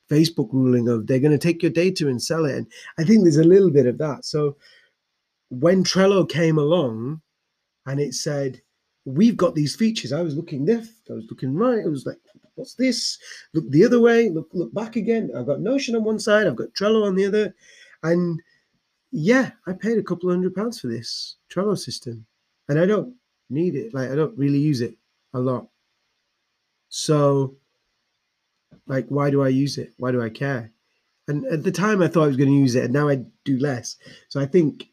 Facebook 0.10 0.52
ruling 0.52 0.88
of 0.88 1.08
they're 1.08 1.20
going 1.20 1.32
to 1.32 1.38
take 1.38 1.64
your 1.64 1.72
data 1.72 2.08
and 2.08 2.22
sell 2.22 2.46
it. 2.46 2.56
And 2.56 2.68
I 3.00 3.04
think 3.04 3.24
there's 3.24 3.38
a 3.38 3.44
little 3.44 3.72
bit 3.72 3.88
of 3.88 3.98
that. 3.98 4.26
So 4.26 4.58
when 5.50 5.84
Trello 5.84 6.30
came 6.30 6.58
along 6.58 7.22
and 7.86 8.00
it 8.00 8.14
said, 8.14 8.62
we've 9.06 9.38
got 9.38 9.56
these 9.56 9.76
features. 9.76 10.14
I 10.14 10.22
was 10.22 10.36
looking 10.36 10.66
left, 10.66 11.10
I 11.10 11.14
was 11.14 11.26
looking 11.30 11.56
right. 11.56 11.84
I 11.84 11.88
was 11.88 12.06
like, 12.06 12.18
what's 12.56 12.76
this? 12.76 13.18
Look 13.54 13.70
the 13.70 13.86
other 13.86 14.00
way, 14.00 14.30
look, 14.30 14.50
look 14.54 14.74
back 14.74 14.96
again. 14.96 15.32
I've 15.36 15.48
got 15.48 15.62
Notion 15.62 15.96
on 15.96 16.04
one 16.04 16.20
side, 16.20 16.48
I've 16.48 16.56
got 16.56 16.74
Trello 16.74 17.06
on 17.06 17.16
the 17.16 17.26
other. 17.26 17.56
And 18.04 18.42
yeah, 19.12 19.52
I 19.68 19.74
paid 19.74 19.98
a 19.98 20.04
couple 20.04 20.30
of 20.30 20.36
hundred 20.36 20.56
pounds 20.56 20.80
for 20.80 20.88
this 20.88 21.36
Trello 21.52 21.78
system. 21.78 22.26
And 22.70 22.80
I 22.80 22.86
don't 22.86 23.16
need 23.50 23.76
it. 23.76 23.94
Like 23.94 24.10
I 24.10 24.16
don't 24.16 24.38
really 24.38 24.60
use 24.60 24.82
it 24.82 24.96
a 25.34 25.40
lot. 25.40 25.68
So 26.90 27.56
like 28.88 29.08
why 29.08 29.30
do 29.30 29.42
I 29.42 29.50
use 29.50 29.78
it? 29.78 29.94
Why 29.98 30.12
do 30.12 30.22
I 30.22 30.30
care? 30.30 30.72
And 31.28 31.46
at 31.46 31.64
the 31.64 31.72
time 31.72 32.02
I 32.02 32.08
thought 32.08 32.24
I 32.24 32.28
was 32.28 32.38
going 32.38 32.50
to 32.50 32.56
use 32.56 32.76
it 32.76 32.84
and 32.84 32.94
now 32.94 33.10
I 33.10 33.24
do 33.46 33.58
less. 33.58 33.98
So 34.30 34.40
I 34.40 34.46
think 34.46 34.88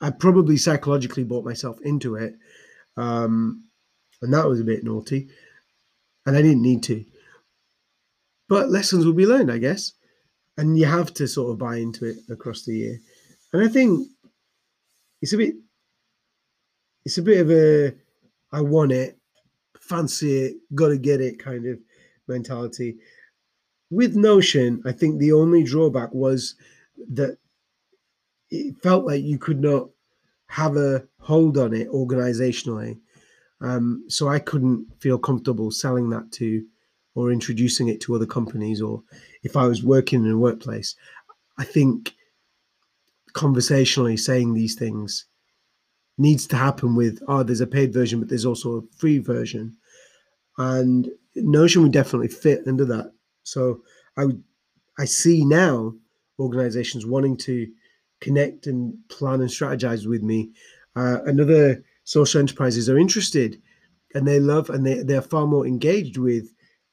I 0.00 0.10
probably 0.10 0.56
psychologically 0.56 1.24
bought 1.24 1.44
myself 1.44 1.80
into 1.82 2.16
it. 2.16 2.34
Um, 2.96 3.64
and 4.20 4.32
that 4.32 4.48
was 4.48 4.60
a 4.60 4.64
bit 4.64 4.84
naughty. 4.84 5.28
And 6.26 6.36
I 6.36 6.42
didn't 6.42 6.62
need 6.62 6.82
to. 6.84 7.04
But 8.48 8.70
lessons 8.70 9.04
will 9.04 9.12
be 9.12 9.26
learned, 9.26 9.50
I 9.50 9.58
guess. 9.58 9.92
And 10.58 10.78
you 10.78 10.86
have 10.86 11.12
to 11.14 11.26
sort 11.26 11.50
of 11.50 11.58
buy 11.58 11.76
into 11.76 12.04
it 12.04 12.18
across 12.30 12.64
the 12.64 12.76
year. 12.76 13.00
And 13.52 13.64
I 13.64 13.68
think 13.68 14.08
it's 15.20 15.32
a 15.32 15.36
bit 15.36 15.54
it's 17.04 17.18
a 17.18 17.22
bit 17.22 17.40
of 17.40 17.50
a 17.50 17.94
I 18.52 18.60
want 18.60 18.92
it, 18.92 19.18
fancy 19.80 20.42
it, 20.42 20.56
gotta 20.74 20.98
get 20.98 21.20
it 21.20 21.38
kind 21.38 21.66
of 21.66 21.78
mentality. 22.28 22.96
With 23.90 24.14
Notion, 24.16 24.82
I 24.84 24.92
think 24.92 25.18
the 25.18 25.32
only 25.32 25.64
drawback 25.64 26.12
was 26.12 26.54
that 27.12 27.38
it 28.50 28.76
felt 28.82 29.06
like 29.06 29.22
you 29.22 29.38
could 29.38 29.60
not 29.60 29.88
have 30.52 30.76
a 30.76 31.02
hold 31.18 31.56
on 31.56 31.72
it 31.72 31.88
organizationally. 31.88 33.00
Um, 33.62 34.04
so 34.08 34.28
I 34.28 34.38
couldn't 34.38 34.86
feel 35.00 35.18
comfortable 35.18 35.70
selling 35.70 36.10
that 36.10 36.30
to 36.32 36.62
or 37.14 37.32
introducing 37.32 37.88
it 37.88 38.00
to 38.02 38.14
other 38.14 38.26
companies, 38.26 38.82
or 38.82 39.02
if 39.42 39.56
I 39.56 39.66
was 39.66 39.82
working 39.82 40.24
in 40.24 40.30
a 40.30 40.36
workplace. 40.36 40.94
I 41.58 41.64
think 41.64 42.12
conversationally 43.32 44.16
saying 44.16 44.52
these 44.52 44.74
things 44.74 45.26
needs 46.18 46.46
to 46.46 46.56
happen 46.56 46.94
with 46.94 47.22
oh 47.28 47.42
there's 47.42 47.62
a 47.62 47.66
paid 47.66 47.90
version 47.90 48.20
but 48.20 48.28
there's 48.28 48.44
also 48.44 48.76
a 48.76 48.96
free 48.98 49.18
version 49.18 49.74
and 50.58 51.08
notion 51.36 51.82
would 51.82 51.92
definitely 51.92 52.28
fit 52.28 52.60
under 52.66 52.84
that 52.84 53.10
so 53.42 53.80
i 54.18 54.24
would 54.26 54.44
i 54.98 55.06
see 55.06 55.46
now 55.46 55.90
organizations 56.38 57.06
wanting 57.06 57.34
to 57.34 57.66
connect 58.22 58.66
and 58.66 58.94
plan 59.08 59.40
and 59.40 59.50
strategize 59.50 60.06
with 60.06 60.22
me. 60.22 60.50
Uh, 60.96 61.18
another 61.26 61.84
social 62.04 62.40
enterprises 62.40 62.88
are 62.88 62.98
interested 62.98 63.60
and 64.14 64.26
they 64.26 64.40
love 64.40 64.70
and 64.70 64.86
they, 64.86 65.02
they're 65.02 65.20
far 65.22 65.46
more 65.46 65.66
engaged 65.66 66.16
with 66.16 66.48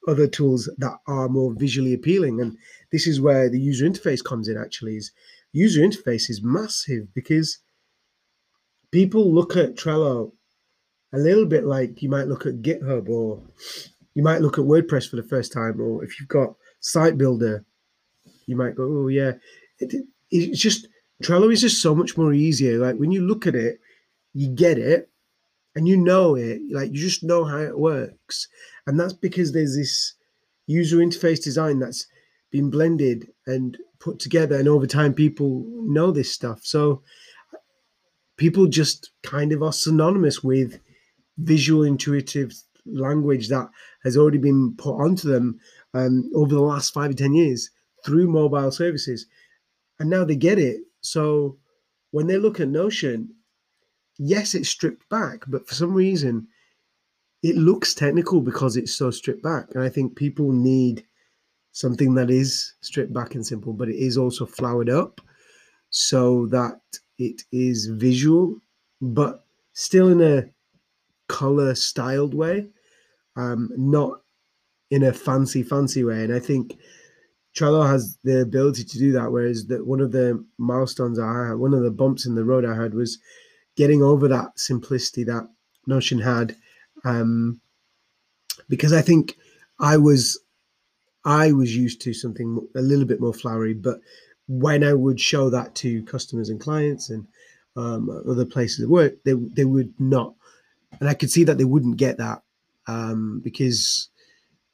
other 0.07 0.27
tools 0.27 0.69
that 0.77 0.97
are 1.07 1.29
more 1.29 1.53
visually 1.53 1.93
appealing. 1.93 2.41
And 2.41 2.57
this 2.91 3.07
is 3.07 3.21
where 3.21 3.49
the 3.49 3.59
user 3.59 3.85
interface 3.85 4.23
comes 4.23 4.47
in 4.47 4.57
actually 4.57 4.97
is 4.97 5.11
user 5.53 5.81
interface 5.81 6.29
is 6.29 6.41
massive 6.43 7.13
because 7.13 7.59
people 8.91 9.33
look 9.33 9.55
at 9.55 9.75
Trello 9.75 10.31
a 11.13 11.17
little 11.17 11.45
bit 11.45 11.65
like 11.65 12.01
you 12.01 12.09
might 12.09 12.27
look 12.27 12.45
at 12.45 12.61
GitHub 12.61 13.09
or 13.09 13.41
you 14.15 14.23
might 14.23 14.41
look 14.41 14.57
at 14.57 14.65
WordPress 14.65 15.09
for 15.09 15.15
the 15.15 15.23
first 15.23 15.53
time, 15.53 15.79
or 15.79 16.03
if 16.03 16.19
you've 16.19 16.29
got 16.29 16.55
Site 16.81 17.17
Builder, 17.17 17.63
you 18.47 18.55
might 18.55 18.75
go, 18.75 18.83
oh 18.83 19.07
yeah, 19.07 19.33
it, 19.79 20.05
it's 20.31 20.59
just 20.59 20.87
Trello 21.23 21.51
is 21.51 21.61
just 21.61 21.81
so 21.81 21.93
much 21.93 22.17
more 22.17 22.33
easier. 22.33 22.77
Like 22.77 22.97
when 22.97 23.11
you 23.11 23.21
look 23.21 23.45
at 23.45 23.55
it, 23.55 23.79
you 24.33 24.49
get 24.49 24.77
it 24.77 25.09
and 25.75 25.87
you 25.87 25.97
know 25.97 26.35
it. 26.35 26.61
Like 26.71 26.91
you 26.91 26.99
just 26.99 27.23
know 27.23 27.43
how 27.43 27.57
it 27.59 27.77
works. 27.77 28.47
And 28.87 28.99
that's 28.99 29.13
because 29.13 29.51
there's 29.51 29.75
this 29.75 30.13
user 30.67 30.97
interface 30.97 31.43
design 31.43 31.79
that's 31.79 32.07
been 32.51 32.69
blended 32.69 33.27
and 33.47 33.77
put 33.99 34.19
together. 34.19 34.57
And 34.57 34.67
over 34.67 34.87
time, 34.87 35.13
people 35.13 35.65
know 35.67 36.11
this 36.11 36.31
stuff. 36.31 36.61
So 36.63 37.03
people 38.37 38.67
just 38.67 39.11
kind 39.23 39.51
of 39.51 39.61
are 39.61 39.73
synonymous 39.73 40.43
with 40.43 40.79
visual 41.37 41.83
intuitive 41.83 42.53
language 42.85 43.49
that 43.49 43.67
has 44.03 44.15
already 44.17 44.37
been 44.37 44.73
put 44.77 44.95
onto 44.95 45.27
them 45.27 45.59
um, 45.93 46.29
over 46.33 46.53
the 46.53 46.61
last 46.61 46.93
five 46.93 47.11
or 47.11 47.13
10 47.13 47.33
years 47.33 47.69
through 48.05 48.27
mobile 48.27 48.71
services. 48.71 49.25
And 49.99 50.09
now 50.09 50.23
they 50.23 50.37
get 50.37 50.57
it 50.57 50.79
so 51.01 51.57
when 52.11 52.27
they 52.27 52.37
look 52.37 52.59
at 52.59 52.67
Notion, 52.67 53.33
yes, 54.17 54.55
it's 54.55 54.69
stripped 54.69 55.07
back, 55.09 55.43
but 55.47 55.67
for 55.67 55.75
some 55.75 55.93
reason, 55.93 56.47
it 57.41 57.55
looks 57.55 57.93
technical 57.93 58.41
because 58.41 58.75
it's 58.75 58.93
so 58.93 59.11
stripped 59.11 59.43
back. 59.43 59.67
And 59.73 59.83
I 59.83 59.89
think 59.89 60.15
people 60.15 60.51
need 60.51 61.05
something 61.71 62.13
that 62.15 62.29
is 62.29 62.73
stripped 62.81 63.13
back 63.13 63.35
and 63.35 63.45
simple, 63.45 63.73
but 63.73 63.89
it 63.89 63.95
is 63.95 64.17
also 64.17 64.45
flowered 64.45 64.89
up 64.89 65.21
so 65.89 66.47
that 66.47 66.81
it 67.17 67.43
is 67.51 67.87
visual, 67.87 68.59
but 69.01 69.45
still 69.73 70.09
in 70.09 70.21
a 70.21 70.49
color 71.27 71.75
styled 71.75 72.33
way, 72.33 72.67
um, 73.35 73.69
not 73.77 74.21
in 74.91 75.03
a 75.03 75.13
fancy, 75.13 75.63
fancy 75.63 76.03
way. 76.03 76.23
And 76.23 76.33
I 76.33 76.39
think 76.39 76.77
Trello 77.55 77.87
has 77.87 78.17
the 78.23 78.41
ability 78.41 78.83
to 78.83 78.99
do 78.99 79.11
that. 79.13 79.31
Whereas 79.31 79.65
that 79.67 79.85
one 79.85 80.01
of 80.01 80.11
the 80.11 80.43
milestones 80.57 81.19
I 81.19 81.47
had, 81.47 81.55
one 81.55 81.73
of 81.73 81.83
the 81.83 81.91
bumps 81.91 82.25
in 82.25 82.35
the 82.35 82.43
road 82.43 82.65
I 82.65 82.75
had 82.75 82.93
was 82.93 83.17
getting 83.75 84.03
over 84.03 84.27
that 84.27 84.57
simplicity 84.59 85.23
that 85.25 85.47
Notion 85.87 86.19
had. 86.19 86.55
Um, 87.05 87.59
because 88.67 88.93
I 88.93 89.01
think 89.01 89.37
I 89.79 89.97
was 89.97 90.39
I 91.25 91.51
was 91.51 91.75
used 91.75 92.01
to 92.01 92.13
something 92.13 92.65
a 92.75 92.81
little 92.81 93.05
bit 93.05 93.19
more 93.19 93.33
flowery, 93.33 93.73
but 93.73 93.99
when 94.47 94.83
I 94.83 94.93
would 94.93 95.19
show 95.19 95.49
that 95.49 95.75
to 95.75 96.03
customers 96.03 96.49
and 96.49 96.59
clients 96.59 97.09
and 97.09 97.27
um, 97.75 98.09
other 98.27 98.45
places 98.45 98.83
of 98.83 98.89
work, 98.89 99.15
they 99.25 99.33
they 99.33 99.65
would 99.65 99.93
not, 99.99 100.33
and 100.99 101.09
I 101.09 101.13
could 101.13 101.31
see 101.31 101.43
that 101.43 101.57
they 101.57 101.65
wouldn't 101.65 101.97
get 101.97 102.17
that 102.17 102.41
um, 102.87 103.41
because 103.43 104.09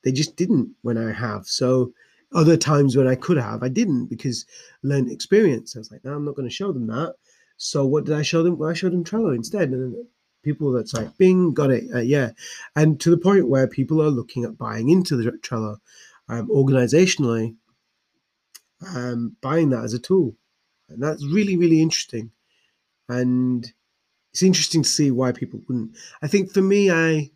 they 0.04 0.12
just 0.12 0.36
didn't 0.36 0.70
when 0.82 0.98
I 0.98 1.12
have. 1.12 1.48
So 1.48 1.94
other 2.34 2.58
times 2.58 2.96
when 2.96 3.08
I 3.08 3.16
could 3.16 3.38
have, 3.38 3.64
I 3.64 3.70
didn't 3.70 4.08
because 4.08 4.46
learned 4.84 5.12
experience. 5.12 5.76
I 5.76 5.80
was 5.80 5.92
like, 5.92 6.04
no, 6.04 6.14
I'm 6.14 6.26
not 6.26 6.36
going 6.36 6.48
to 6.48 6.54
show 6.54 6.72
them 6.72 6.88
that. 6.88 7.16
So 7.58 7.86
what 7.86 8.06
did 8.06 8.16
I 8.16 8.22
show 8.22 8.44
them? 8.44 8.58
Well, 8.58 8.70
I 8.70 8.74
showed 8.74 8.92
them 8.92 9.04
Trello 9.04 9.36
instead. 9.36 9.70
And 9.70 9.96
people 10.44 10.72
that's 10.72 10.94
like, 10.94 11.18
Bing, 11.18 11.54
got 11.54 11.72
it, 11.72 11.86
uh, 11.94 12.00
yeah. 12.00 12.32
And 12.76 13.00
to 13.02 13.10
the 13.10 13.18
point 13.18 13.50
where 13.50 13.68
people 13.68 14.02
are 14.02 14.10
looking 14.10 14.44
at 14.44 14.58
buying 14.58 14.90
into 14.90 15.16
the 15.16 15.32
Trello 15.32 15.78
um, 16.28 16.50
organizationally, 16.50 17.56
um, 18.96 19.36
buying 19.42 19.70
that 19.70 19.84
as 19.84 19.94
a 19.94 20.00
tool. 20.00 20.36
And 20.90 21.02
that's 21.02 21.26
really, 21.26 21.58
really 21.58 21.82
interesting. 21.82 22.32
And 23.10 23.72
it's 24.34 24.44
interesting 24.44 24.84
to 24.84 24.90
see 24.90 25.12
why 25.12 25.32
people 25.32 25.62
wouldn't. 25.68 25.96
I 26.22 26.28
think 26.28 26.52
for 26.52 26.62
me, 26.62 26.92
I 26.92 27.32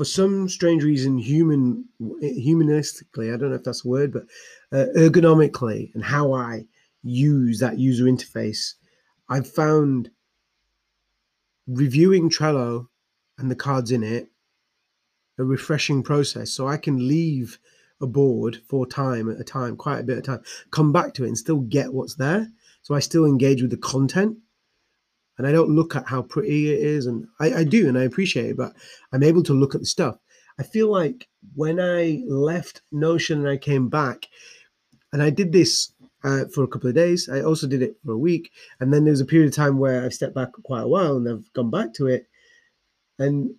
for 0.00 0.06
some 0.06 0.48
strange 0.48 0.82
reason, 0.82 1.18
human 1.18 1.84
humanistically, 2.00 3.34
I 3.34 3.36
don't 3.36 3.50
know 3.50 3.56
if 3.56 3.64
that's 3.64 3.84
a 3.84 3.88
word, 3.88 4.14
but 4.14 4.22
uh, 4.72 4.86
ergonomically 4.96 5.94
and 5.94 6.02
how 6.02 6.32
I 6.32 6.64
use 7.02 7.60
that 7.60 7.78
user 7.78 8.04
interface, 8.04 8.76
I've 9.28 9.46
found 9.46 10.10
reviewing 11.66 12.30
Trello 12.30 12.86
and 13.36 13.50
the 13.50 13.54
cards 13.54 13.90
in 13.90 14.02
it 14.02 14.28
a 15.38 15.44
refreshing 15.44 16.02
process. 16.02 16.50
So 16.50 16.66
I 16.66 16.78
can 16.78 17.06
leave 17.06 17.58
a 18.00 18.06
board 18.06 18.62
for 18.66 18.86
time 18.86 19.30
at 19.30 19.38
a 19.38 19.44
time, 19.44 19.76
quite 19.76 19.98
a 19.98 20.04
bit 20.04 20.16
of 20.16 20.24
time, 20.24 20.42
come 20.70 20.92
back 20.92 21.12
to 21.12 21.24
it 21.24 21.28
and 21.28 21.36
still 21.36 21.60
get 21.60 21.92
what's 21.92 22.14
there. 22.14 22.48
So 22.80 22.94
I 22.94 23.00
still 23.00 23.26
engage 23.26 23.60
with 23.60 23.70
the 23.70 23.76
content 23.76 24.38
and 25.38 25.46
I 25.46 25.52
don't 25.52 25.74
look 25.74 25.96
at 25.96 26.06
how 26.06 26.22
pretty 26.22 26.72
it 26.72 26.80
is. 26.80 27.06
And 27.06 27.26
I, 27.40 27.52
I 27.52 27.64
do, 27.64 27.88
and 27.88 27.98
I 27.98 28.02
appreciate 28.02 28.50
it, 28.50 28.56
but 28.56 28.72
I'm 29.12 29.22
able 29.22 29.42
to 29.44 29.54
look 29.54 29.74
at 29.74 29.80
the 29.80 29.86
stuff. 29.86 30.18
I 30.58 30.62
feel 30.62 30.90
like 30.90 31.28
when 31.54 31.80
I 31.80 32.22
left 32.26 32.82
Notion 32.92 33.40
and 33.40 33.48
I 33.48 33.56
came 33.56 33.88
back, 33.88 34.26
and 35.12 35.22
I 35.22 35.30
did 35.30 35.52
this 35.52 35.92
uh, 36.24 36.44
for 36.52 36.64
a 36.64 36.68
couple 36.68 36.88
of 36.88 36.94
days. 36.94 37.28
I 37.28 37.40
also 37.40 37.66
did 37.66 37.82
it 37.82 37.96
for 38.04 38.12
a 38.12 38.18
week, 38.18 38.50
and 38.78 38.92
then 38.92 39.04
there 39.04 39.12
was 39.12 39.20
a 39.20 39.26
period 39.26 39.48
of 39.48 39.56
time 39.56 39.78
where 39.78 40.04
I've 40.04 40.14
stepped 40.14 40.34
back 40.34 40.50
quite 40.64 40.82
a 40.82 40.88
while 40.88 41.16
and 41.16 41.28
I've 41.28 41.52
gone 41.52 41.70
back 41.70 41.94
to 41.94 42.06
it. 42.06 42.26
And 43.18 43.54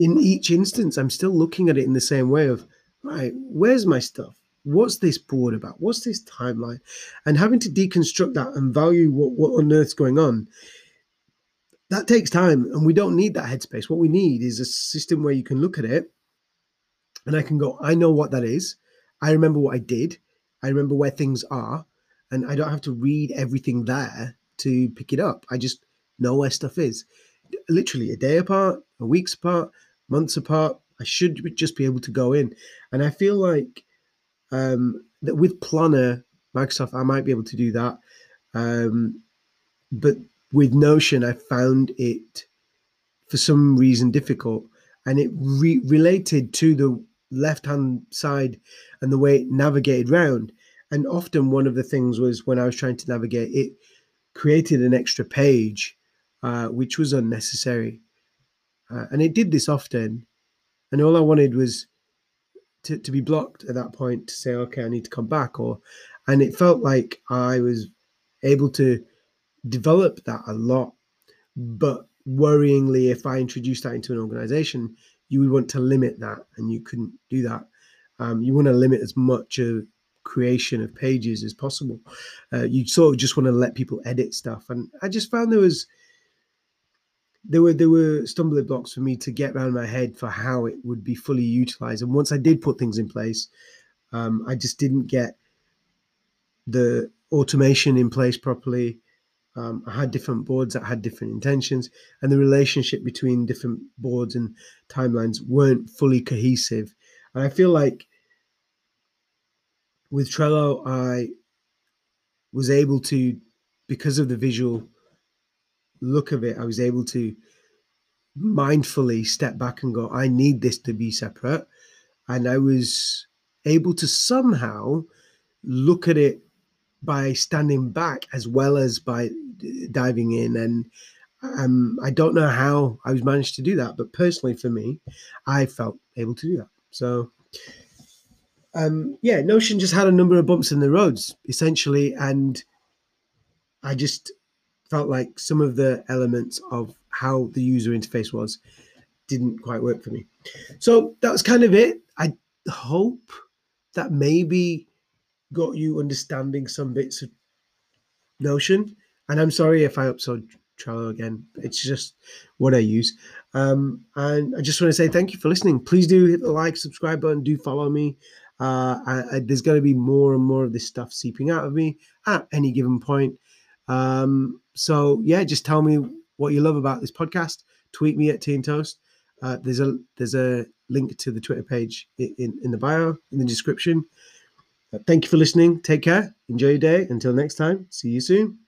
in 0.00 0.18
each 0.18 0.50
instance, 0.50 0.96
I'm 0.96 1.10
still 1.10 1.36
looking 1.36 1.68
at 1.68 1.78
it 1.78 1.84
in 1.84 1.92
the 1.92 2.00
same 2.00 2.30
way 2.30 2.48
of, 2.48 2.66
right, 3.02 3.32
where's 3.34 3.86
my 3.86 3.98
stuff? 3.98 4.34
What's 4.64 4.98
this 4.98 5.18
board 5.18 5.54
about? 5.54 5.80
What's 5.80 6.04
this 6.04 6.24
timeline? 6.24 6.78
And 7.26 7.36
having 7.36 7.58
to 7.60 7.68
deconstruct 7.68 8.34
that 8.34 8.54
and 8.54 8.72
value 8.72 9.10
what, 9.10 9.32
what 9.32 9.62
on 9.62 9.72
earth's 9.72 9.92
going 9.92 10.18
on, 10.18 10.48
that 11.90 12.06
takes 12.06 12.30
time. 12.30 12.64
And 12.72 12.86
we 12.86 12.92
don't 12.92 13.16
need 13.16 13.34
that 13.34 13.46
headspace. 13.46 13.88
What 13.88 13.98
we 13.98 14.08
need 14.08 14.42
is 14.42 14.60
a 14.60 14.64
system 14.64 15.22
where 15.22 15.32
you 15.32 15.44
can 15.44 15.60
look 15.60 15.78
at 15.78 15.84
it 15.84 16.10
and 17.26 17.36
I 17.36 17.42
can 17.42 17.58
go, 17.58 17.78
I 17.80 17.94
know 17.94 18.10
what 18.10 18.30
that 18.32 18.44
is. 18.44 18.76
I 19.22 19.30
remember 19.32 19.58
what 19.58 19.74
I 19.74 19.78
did. 19.78 20.18
I 20.62 20.68
remember 20.68 20.94
where 20.94 21.10
things 21.10 21.44
are 21.44 21.86
and 22.30 22.50
I 22.50 22.56
don't 22.56 22.70
have 22.70 22.80
to 22.82 22.92
read 22.92 23.32
everything 23.32 23.84
there 23.84 24.36
to 24.58 24.90
pick 24.90 25.12
it 25.12 25.20
up. 25.20 25.46
I 25.50 25.58
just 25.58 25.84
know 26.18 26.36
where 26.36 26.50
stuff 26.50 26.78
is. 26.78 27.04
Literally 27.68 28.10
a 28.10 28.16
day 28.16 28.38
apart, 28.38 28.82
a 29.00 29.06
week's 29.06 29.34
apart, 29.34 29.70
months 30.08 30.36
apart. 30.36 30.78
I 31.00 31.04
should 31.04 31.40
just 31.56 31.76
be 31.76 31.84
able 31.84 32.00
to 32.00 32.10
go 32.10 32.32
in, 32.32 32.54
and 32.92 33.02
I 33.02 33.10
feel 33.10 33.34
like 33.34 33.84
um, 34.52 35.04
that 35.22 35.34
with 35.34 35.60
Planner, 35.60 36.24
Microsoft, 36.56 36.94
I 36.94 37.02
might 37.02 37.24
be 37.24 37.32
able 37.32 37.44
to 37.44 37.56
do 37.56 37.72
that. 37.72 37.98
Um, 38.54 39.22
but 39.90 40.16
with 40.54 40.72
Notion, 40.72 41.22
I 41.22 41.32
found 41.32 41.92
it 41.98 42.46
for 43.28 43.36
some 43.36 43.76
reason 43.76 44.10
difficult, 44.10 44.64
and 45.04 45.18
it 45.18 45.30
re- 45.34 45.82
related 45.84 46.54
to 46.54 46.74
the 46.74 47.04
left 47.30 47.66
hand 47.66 48.06
side 48.10 48.60
and 49.02 49.12
the 49.12 49.18
way 49.18 49.36
it 49.36 49.50
navigated 49.50 50.08
round 50.08 50.52
and 50.94 51.08
often 51.08 51.50
one 51.50 51.66
of 51.66 51.74
the 51.74 51.82
things 51.82 52.20
was 52.20 52.46
when 52.46 52.60
I 52.60 52.66
was 52.66 52.76
trying 52.76 52.96
to 52.98 53.10
navigate, 53.10 53.52
it 53.52 53.72
created 54.32 54.80
an 54.80 54.94
extra 54.94 55.24
page, 55.24 55.98
uh, 56.44 56.68
which 56.68 56.98
was 56.98 57.12
unnecessary. 57.12 58.00
Uh, 58.88 59.06
and 59.10 59.20
it 59.20 59.34
did 59.34 59.50
this 59.50 59.68
often. 59.68 60.24
And 60.92 61.02
all 61.02 61.16
I 61.16 61.20
wanted 61.20 61.56
was 61.56 61.88
to, 62.84 62.96
to 62.96 63.10
be 63.10 63.20
blocked 63.20 63.64
at 63.64 63.74
that 63.74 63.92
point 63.92 64.28
to 64.28 64.34
say, 64.34 64.54
okay, 64.54 64.84
I 64.84 64.88
need 64.88 65.02
to 65.02 65.10
come 65.10 65.26
back. 65.26 65.58
Or, 65.58 65.80
and 66.28 66.40
it 66.40 66.56
felt 66.56 66.80
like 66.80 67.20
I 67.28 67.58
was 67.58 67.88
able 68.44 68.70
to 68.70 69.04
develop 69.68 70.24
that 70.24 70.42
a 70.46 70.52
lot. 70.52 70.94
But 71.56 72.06
worryingly, 72.28 73.10
if 73.10 73.26
I 73.26 73.38
introduced 73.38 73.84
that 73.84 73.94
into 73.94 74.12
an 74.12 74.18
organization, 74.18 74.96
you 75.28 75.40
would 75.40 75.50
want 75.50 75.70
to 75.70 75.80
limit 75.80 76.20
that, 76.20 76.46
and 76.56 76.72
you 76.72 76.80
couldn't 76.80 77.12
do 77.30 77.42
that. 77.42 77.66
Um, 78.18 78.42
you 78.42 78.54
want 78.54 78.66
to 78.66 78.72
limit 78.72 79.00
as 79.00 79.16
much 79.16 79.58
of 79.58 79.86
creation 80.22 80.82
of 80.82 80.94
pages 80.94 81.44
as 81.44 81.52
possible. 81.52 82.00
Uh, 82.52 82.64
you 82.64 82.86
sort 82.86 83.14
of 83.14 83.20
just 83.20 83.36
want 83.36 83.46
to 83.46 83.52
let 83.52 83.74
people 83.74 84.00
edit 84.04 84.34
stuff, 84.34 84.70
and 84.70 84.88
I 85.02 85.08
just 85.08 85.30
found 85.30 85.52
there 85.52 85.60
was 85.60 85.86
there 87.44 87.62
were 87.62 87.74
there 87.74 87.90
were 87.90 88.26
stumbling 88.26 88.66
blocks 88.66 88.92
for 88.94 89.00
me 89.00 89.16
to 89.16 89.30
get 89.30 89.54
around 89.54 89.74
my 89.74 89.86
head 89.86 90.16
for 90.16 90.28
how 90.28 90.66
it 90.66 90.76
would 90.82 91.04
be 91.04 91.14
fully 91.14 91.44
utilized. 91.44 92.02
And 92.02 92.12
once 92.12 92.32
I 92.32 92.38
did 92.38 92.62
put 92.62 92.78
things 92.78 92.98
in 92.98 93.08
place, 93.08 93.48
um, 94.12 94.44
I 94.48 94.54
just 94.54 94.78
didn't 94.78 95.06
get 95.06 95.36
the 96.66 97.10
automation 97.30 97.96
in 97.96 98.08
place 98.08 98.38
properly. 98.38 98.98
Um, 99.56 99.84
I 99.86 99.92
had 99.92 100.10
different 100.10 100.46
boards 100.46 100.74
that 100.74 100.84
had 100.84 101.02
different 101.02 101.32
intentions, 101.32 101.90
and 102.20 102.32
the 102.32 102.38
relationship 102.38 103.04
between 103.04 103.46
different 103.46 103.80
boards 103.98 104.34
and 104.34 104.54
timelines 104.88 105.38
weren't 105.46 105.90
fully 105.90 106.20
cohesive. 106.20 106.94
And 107.34 107.44
I 107.44 107.48
feel 107.48 107.70
like 107.70 108.06
with 110.10 110.30
Trello, 110.30 110.82
I 110.86 111.28
was 112.52 112.70
able 112.70 113.00
to, 113.00 113.36
because 113.88 114.18
of 114.18 114.28
the 114.28 114.36
visual 114.36 114.88
look 116.00 116.32
of 116.32 116.44
it, 116.44 116.58
I 116.58 116.64
was 116.64 116.80
able 116.80 117.04
to 117.06 117.34
mindfully 118.38 119.24
step 119.24 119.58
back 119.58 119.82
and 119.82 119.94
go, 119.94 120.10
I 120.10 120.28
need 120.28 120.60
this 120.60 120.78
to 120.78 120.92
be 120.92 121.10
separate. 121.10 121.66
And 122.28 122.48
I 122.48 122.58
was 122.58 123.26
able 123.64 123.94
to 123.94 124.06
somehow 124.06 125.04
look 125.62 126.08
at 126.08 126.16
it 126.16 126.43
by 127.04 127.32
standing 127.32 127.90
back 127.90 128.26
as 128.32 128.48
well 128.48 128.76
as 128.76 128.98
by 128.98 129.30
diving 129.90 130.32
in. 130.32 130.56
And 130.56 130.86
um, 131.42 131.98
I 132.02 132.10
don't 132.10 132.34
know 132.34 132.48
how 132.48 132.98
I 133.04 133.12
was 133.12 133.24
managed 133.24 133.54
to 133.56 133.62
do 133.62 133.76
that, 133.76 133.96
but 133.96 134.12
personally 134.12 134.54
for 134.54 134.70
me, 134.70 135.00
I 135.46 135.66
felt 135.66 135.98
able 136.16 136.34
to 136.36 136.46
do 136.46 136.56
that. 136.58 136.68
So 136.90 137.30
um, 138.74 139.18
yeah, 139.22 139.40
Notion 139.40 139.78
just 139.78 139.94
had 139.94 140.06
a 140.06 140.12
number 140.12 140.38
of 140.38 140.46
bumps 140.46 140.72
in 140.72 140.80
the 140.80 140.90
roads 140.90 141.36
essentially, 141.48 142.14
and 142.14 142.62
I 143.82 143.94
just 143.94 144.32
felt 144.90 145.08
like 145.08 145.38
some 145.38 145.60
of 145.60 145.76
the 145.76 146.04
elements 146.08 146.60
of 146.70 146.94
how 147.10 147.50
the 147.52 147.62
user 147.62 147.92
interface 147.92 148.32
was 148.32 148.58
didn't 149.28 149.58
quite 149.60 149.82
work 149.82 150.02
for 150.02 150.10
me. 150.10 150.26
So 150.80 151.14
that 151.20 151.30
was 151.30 151.42
kind 151.42 151.62
of 151.62 151.74
it. 151.74 152.00
I 152.18 152.32
hope 152.68 153.32
that 153.94 154.12
maybe 154.12 154.88
got 155.54 155.76
you 155.76 156.00
understanding 156.00 156.68
some 156.68 156.92
bits 156.92 157.22
of 157.22 157.30
Notion. 158.40 158.96
And 159.28 159.40
I'm 159.40 159.50
sorry 159.50 159.84
if 159.84 159.96
I 159.96 160.06
upsold 160.06 160.46
Trello 160.78 161.10
again. 161.10 161.46
It's 161.56 161.82
just 161.82 162.14
what 162.58 162.74
I 162.74 162.78
use. 162.78 163.16
Um, 163.54 164.02
and 164.16 164.54
I 164.56 164.60
just 164.60 164.80
want 164.80 164.90
to 164.90 164.94
say 164.94 165.08
thank 165.08 165.32
you 165.32 165.38
for 165.38 165.48
listening. 165.48 165.80
Please 165.80 166.06
do 166.06 166.26
hit 166.26 166.40
the 166.40 166.50
like, 166.50 166.76
subscribe 166.76 167.20
button, 167.20 167.42
do 167.42 167.56
follow 167.56 167.88
me. 167.88 168.16
Uh, 168.60 169.00
I, 169.06 169.22
I, 169.32 169.40
there's 169.40 169.62
going 169.62 169.78
to 169.78 169.82
be 169.82 169.94
more 169.94 170.34
and 170.34 170.44
more 170.44 170.64
of 170.64 170.72
this 170.72 170.86
stuff 170.86 171.12
seeping 171.12 171.50
out 171.50 171.64
of 171.64 171.72
me 171.72 171.98
at 172.26 172.46
any 172.52 172.70
given 172.70 173.00
point. 173.00 173.34
Um, 173.88 174.60
so 174.74 175.20
yeah, 175.24 175.44
just 175.44 175.64
tell 175.64 175.82
me 175.82 175.98
what 176.36 176.52
you 176.52 176.60
love 176.60 176.76
about 176.76 177.00
this 177.00 177.12
podcast. 177.12 177.64
Tweet 177.92 178.16
me 178.16 178.30
at 178.30 178.40
Tea 178.40 178.54
and 178.54 178.64
Toast. 178.64 178.98
Uh, 179.42 179.58
there's 179.62 179.80
a 179.80 179.98
there's 180.16 180.34
a 180.34 180.66
link 180.88 181.16
to 181.18 181.30
the 181.30 181.40
Twitter 181.40 181.62
page 181.62 182.08
in, 182.18 182.58
in 182.62 182.70
the 182.70 182.78
bio 182.78 183.16
in 183.32 183.38
the 183.38 183.44
description. 183.44 184.04
Thank 185.06 185.24
you 185.24 185.30
for 185.30 185.36
listening. 185.36 185.80
Take 185.80 186.02
care. 186.02 186.34
Enjoy 186.48 186.68
your 186.70 186.78
day. 186.78 187.06
Until 187.08 187.32
next 187.32 187.54
time. 187.54 187.86
See 187.90 188.10
you 188.10 188.20
soon. 188.20 188.63